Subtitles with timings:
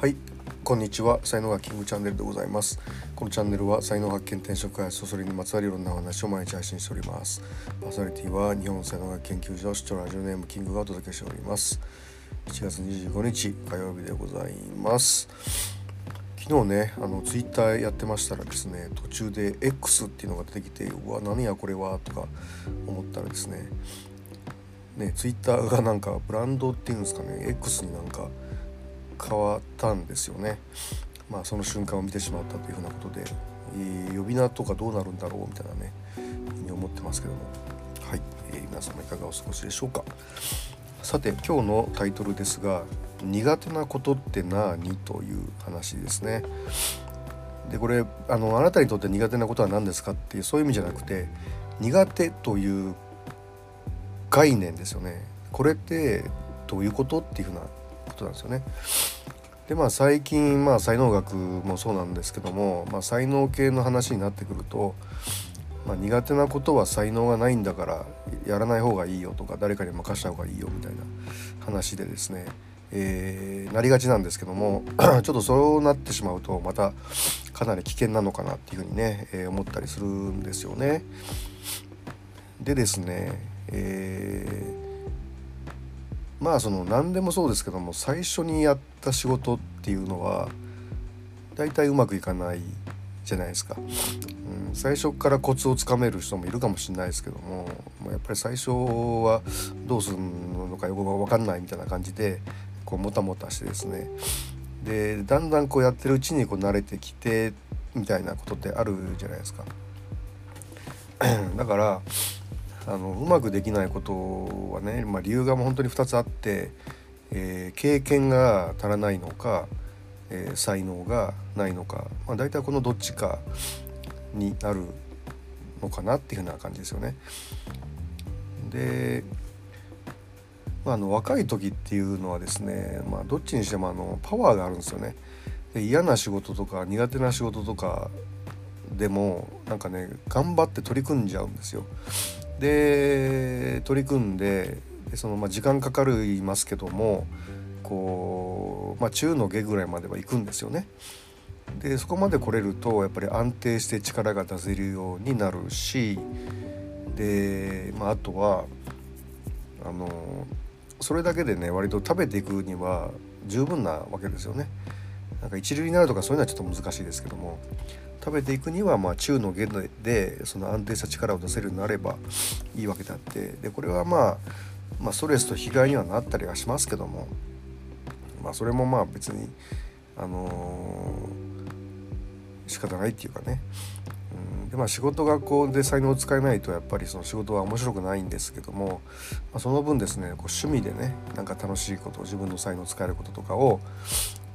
[0.00, 0.16] はい
[0.64, 1.20] こんにちは。
[1.24, 2.80] 才能がキングチャンネルでございます。
[3.14, 7.42] このチャンネルは才能発見転職開発それにまつわるいろんな話を毎日配信しております。
[7.82, 11.78] パーソナリティは日本才能学研究所視聴ラジオネームキングがお届けしております。
[12.46, 15.28] 7月25日火曜日でございます。
[16.38, 22.26] 昨日ねあのツイッターやってましたらですね途中で X っていうのが出てきてうわ何やこれはとか
[22.86, 23.68] 思ったらですね
[24.96, 28.30] ねツイッターがなんかブランドっていうんですかね X になんか
[29.28, 30.58] 変わったんですよね。
[31.30, 33.24] まあ、その瞬間を見てしまったというふうなことで、
[34.12, 35.92] え、呼び名とかどうなるんだろうみたいなね
[36.64, 37.40] に思ってますけども
[38.08, 40.04] はい、えー、皆様いかがお過ごしでしょうか
[41.02, 42.82] さて今日のタイトルですが
[43.22, 46.42] 「苦手なことって何?」という話ですね。
[47.70, 51.28] でこれあのあなたにとって苦手なことは何ですかっていうそういう意味じゃなくて
[51.78, 52.94] 苦手という
[54.28, 55.24] 概念ですよね。
[55.52, 56.24] これって
[56.66, 57.60] どういうことっていうふうな
[58.10, 58.62] ことなんですよね。
[59.70, 64.96] でまあ最近まあ才能学もそうなんですけども、まあ、才能系の話になってくると、
[65.86, 68.06] まあ、苦手なことは才能がないんだから
[68.46, 70.98] やらない方がいいよとか誰かに任した方がいいよみたいな
[71.64, 72.46] 話でですね、
[72.90, 76.92] えー、なりがちなんですけども ちょっとそうなってしまうとまた
[77.52, 81.04] かなり危険なのかなっていうふうにね、えー、思ったりするんですよね。
[82.60, 84.89] でですね、えー
[86.40, 90.48] まあその何でもそうですけども最初にやった仕事っていうのは
[91.54, 92.60] 大体うまくいかない
[93.24, 97.68] じゃないですか、うん、最初からコツをつかめる人もいるかもしれないですけども
[98.10, 99.42] やっぱり最初は
[99.86, 102.40] どうするのかよく分かんないみたいな感じで
[102.86, 104.08] こうもたもたしてですね
[104.84, 107.52] でだんだんこうやってるうちにこう慣れてきて
[107.94, 109.64] みたいなことってあるじゃないですか。
[111.56, 112.00] だから
[112.86, 116.70] あのうまくできないことはね、まあ、理由がもう本当に2つあって、
[117.30, 119.66] えー、経験が足らないのか、
[120.30, 123.38] えー、才能がないのか、まあ、大体このどっちか
[124.34, 124.86] になる
[125.82, 127.16] のかなっていうふうな感じですよね。
[128.70, 129.24] で、
[130.84, 135.14] まあ、あの若い時っていうのはですね、まあ、どっちにしてもあのパワーがあるんですよね。
[135.74, 138.10] で嫌な仕事とか苦手な仕事とか
[138.92, 141.84] でもなんかね頑張って取り組んじゃうんですよ。
[142.60, 144.78] で取り組んで
[145.14, 147.26] その、まあ、時間かかりますけども
[147.82, 150.86] こう、まあ、中の下ぐらいまでは行くんですよね。
[151.80, 156.18] でそこまで来れるとやっぱり安定して力が出せるようになるし
[157.16, 158.64] で、まあ、あとは
[159.84, 160.46] あの
[161.00, 163.10] それだけでね割と食べていくには
[163.46, 164.68] 十分なわけですよね。
[165.40, 167.58] なんか一流になるとかそういうのはちょっと難しいですけども
[168.22, 169.66] 食べていくにはまあ中の下
[170.02, 172.16] でその安定した力を出せるようになれば
[172.76, 174.36] いいわけであってでこれはまあ
[175.00, 177.26] まあ、ストレスと被害にはなったりはしますけども、
[178.44, 179.48] まあ、それもまあ別に、
[180.16, 183.62] あのー、仕方ないっていうかね、
[184.70, 189.00] でまあ仕事がこうで才能を使えないとやっぱりその仕事は面白くないんですけども、
[189.52, 193.80] まあ、その分ですねこう趣味でねなんか楽しいこと自分の才能を使えることとかを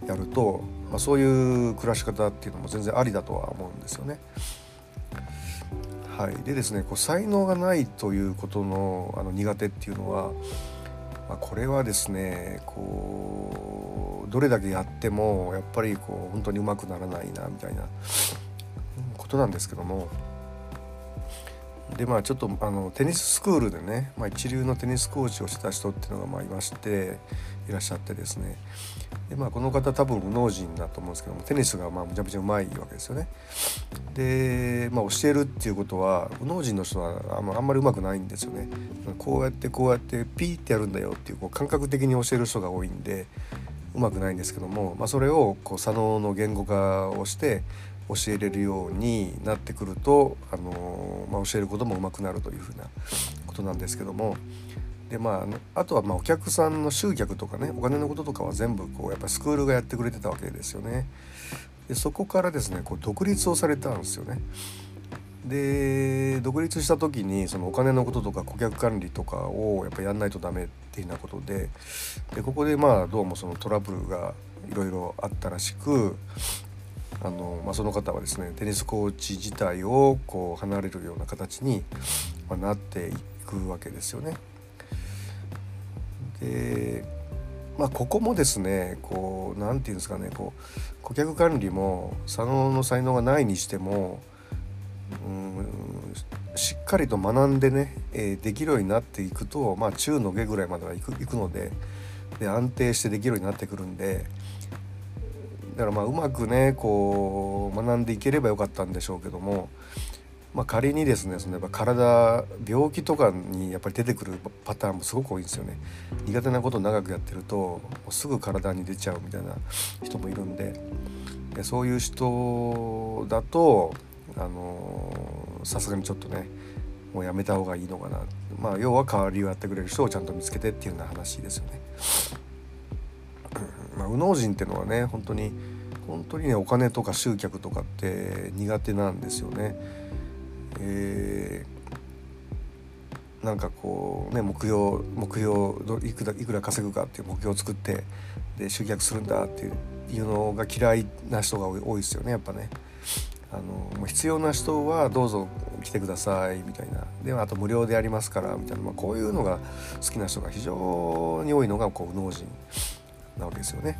[0.08, 4.20] やると、まあ、そういう暮らし方っていうのも全然ありだとは思うんですよね。
[6.18, 10.32] はい、でですねこう才能がないということのあの苦手っていうのは、
[11.28, 17.84] まあ、これはですねこうどれだけやってもやっぱりこう本当にうまくならないなみたいな
[19.18, 20.08] ことなんですけども
[21.98, 27.18] でまあちょっとあのテニススクールでね、まあ、一流のテニスコーチをした人っていうのがまあいまして
[27.70, 28.58] いらっしゃってですね
[29.30, 33.28] でまあこの方多分無能人だと思うんですけどもテニスがまあむちゃむちゃうまいわけですよね。
[34.14, 38.68] でまあ教えるっていうことは無能人の人はあんまあんまりうまくないんですよね。
[39.18, 43.28] こうやってこうやってピーってやるんだよっていうこう感覚的に教える人が多いんで
[43.96, 47.64] うまくないんですけども、まあ、それをこう左脳の言語化をして
[48.08, 52.86] 教えれるようになってくると、あのまあ、教えることもうまくなるというふうな
[53.48, 54.38] ことなんですけども
[55.10, 61.06] でまああとはまあお客さんの集客とかねお金のこととかは全部こうやっぱスクールがやってくれてたわけですよね。
[61.88, 64.40] でそこからですねこう独立をされたんですよね。
[65.46, 71.70] で独立した時にそのお金のこととか顧客管理とかをやっぱやんないとダメっていうようなことで
[72.34, 74.34] でここでまあどうもそのトラブルが
[74.72, 76.16] いろいろあったらしく
[77.24, 81.84] あの、まあ、その方はですねテニスコーチ自体をこう離れるような形に、
[82.50, 83.14] まなってい
[83.46, 84.36] くわけですよね。
[86.40, 87.06] で
[87.78, 90.62] まあここもですねこう何て言うんですかねこう
[91.02, 94.22] 顧客管理も左脳の才能がないにしても
[95.26, 95.68] うん
[96.56, 101.72] しっかりと学んでね、え、できるようになっていくと、まあ、中の下ぐらいまではいくいくので
[102.40, 104.26] で安定してできるようになってくるんで
[105.76, 109.70] だからまあうまくねこう学んでいければよかったんでしょうけども、
[110.54, 114.34] まあ、仮にですねそのやっぱ体病気とかにやっぱり出てくる
[114.64, 115.78] パターンもすごく多いんですよね
[116.26, 119.54] 苦手なことを長くやってるとすぐ体に出ちゃうみたいな
[120.02, 120.80] 人もいるんで
[121.54, 123.94] でそういう人だと
[124.38, 126.48] あのさすがにちょっとね
[127.14, 128.20] もうやめた方がいいのかな
[128.60, 131.82] まあ要は代わりをやってくれる人をちゃんと見つけてっていうような話ですよね。
[133.98, 135.52] まあ、右脳人っていうのはね本当に
[136.08, 139.76] 本当にねお金とか集客とかって苦手なんですよね。
[140.80, 148.04] えー、なんかこうね目標目標いくらいくら稼ぐかっていう目標を作って
[148.58, 149.64] で集客するんだって
[150.14, 152.70] いうのが嫌いな人が多いですよねやっぱね。
[153.52, 153.58] あ
[154.02, 155.48] の必要な人はどうぞ
[155.84, 159.60] 来てくださいみたいなであと無料でやりますからみたいな、まあ、こういうのが
[160.02, 162.46] 好きな人が非常に多いのがこう右脳人
[163.38, 163.98] なわけですよね。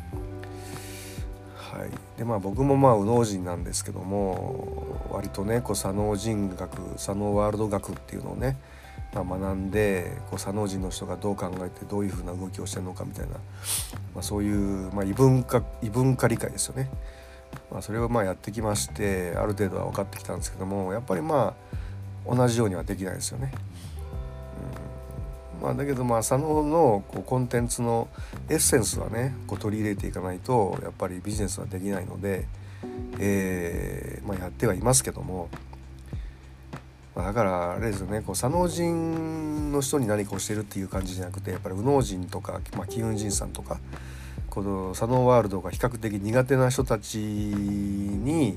[1.76, 8.56] はい、でまあ僕もまあ右脳人なんですけども割とねこう左脳人学左脳ワールド学っていうのをね、
[9.12, 13.32] まあ、学んでこう左脳人の人がどう考えてどういうふうな動きをしてるのかみたいな、
[14.14, 16.88] まあ、そういう、まあ、異文化異文化理解ですよね。
[17.70, 21.54] まあ、それをまあやってきましてある程度は分かってきたんですけどもやっぱりま
[22.28, 23.52] あ同じようにはできないですよね。
[25.60, 28.08] まあ、だけどまあ佐野のこうコンテンツの
[28.48, 32.46] エッセンスはねこう取り入れていかないとやっぱりビジネスはできないので、
[33.18, 35.48] えーまあ、やってはいますけども、
[37.14, 43.78] まあ、だからあれですよねこう左脳人の人に何かをしてるっていう感じじゃなくてやっぱり右脳人とか、まあ、金運人さんとか
[44.50, 48.56] この左脳ワールドが比較的苦手な人たちに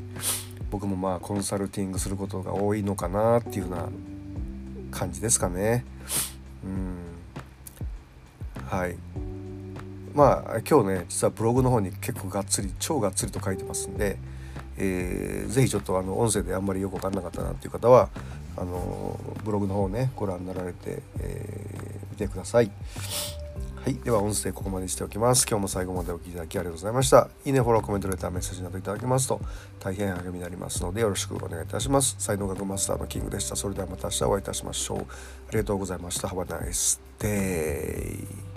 [0.72, 3.90] 僕もまあコンサルティングすることが多いのかなっていうような
[4.92, 5.86] 感じですかね。
[8.70, 8.96] はい
[10.14, 14.18] まあ今日ね実はブログの方に結構がっつり超がっつりと書いてますんで、
[14.78, 18.10] えー、ぜひちょっとあの音声であんまりよく分かんなかったなっていう方は
[18.58, 22.72] あのブログの方ねご覧になられて、えー、見てください。
[23.82, 23.94] はい。
[23.96, 25.48] では音声ここまでしておきます。
[25.50, 27.30] 今日も最後までお聴きいただきありがとうございました。
[27.46, 29.40] いいね、フォロー、コメント、レター、メッセージなどいただけますと
[29.80, 32.16] 大変励みになりますのでよろしくお願いいたします。
[32.20, 33.56] 才能学マスターのキングでした。
[33.56, 35.00] それではまた明日お会いいたしましょう。
[35.00, 35.04] あ
[35.52, 36.28] りがとうございました。
[36.28, 38.49] Have a nice day.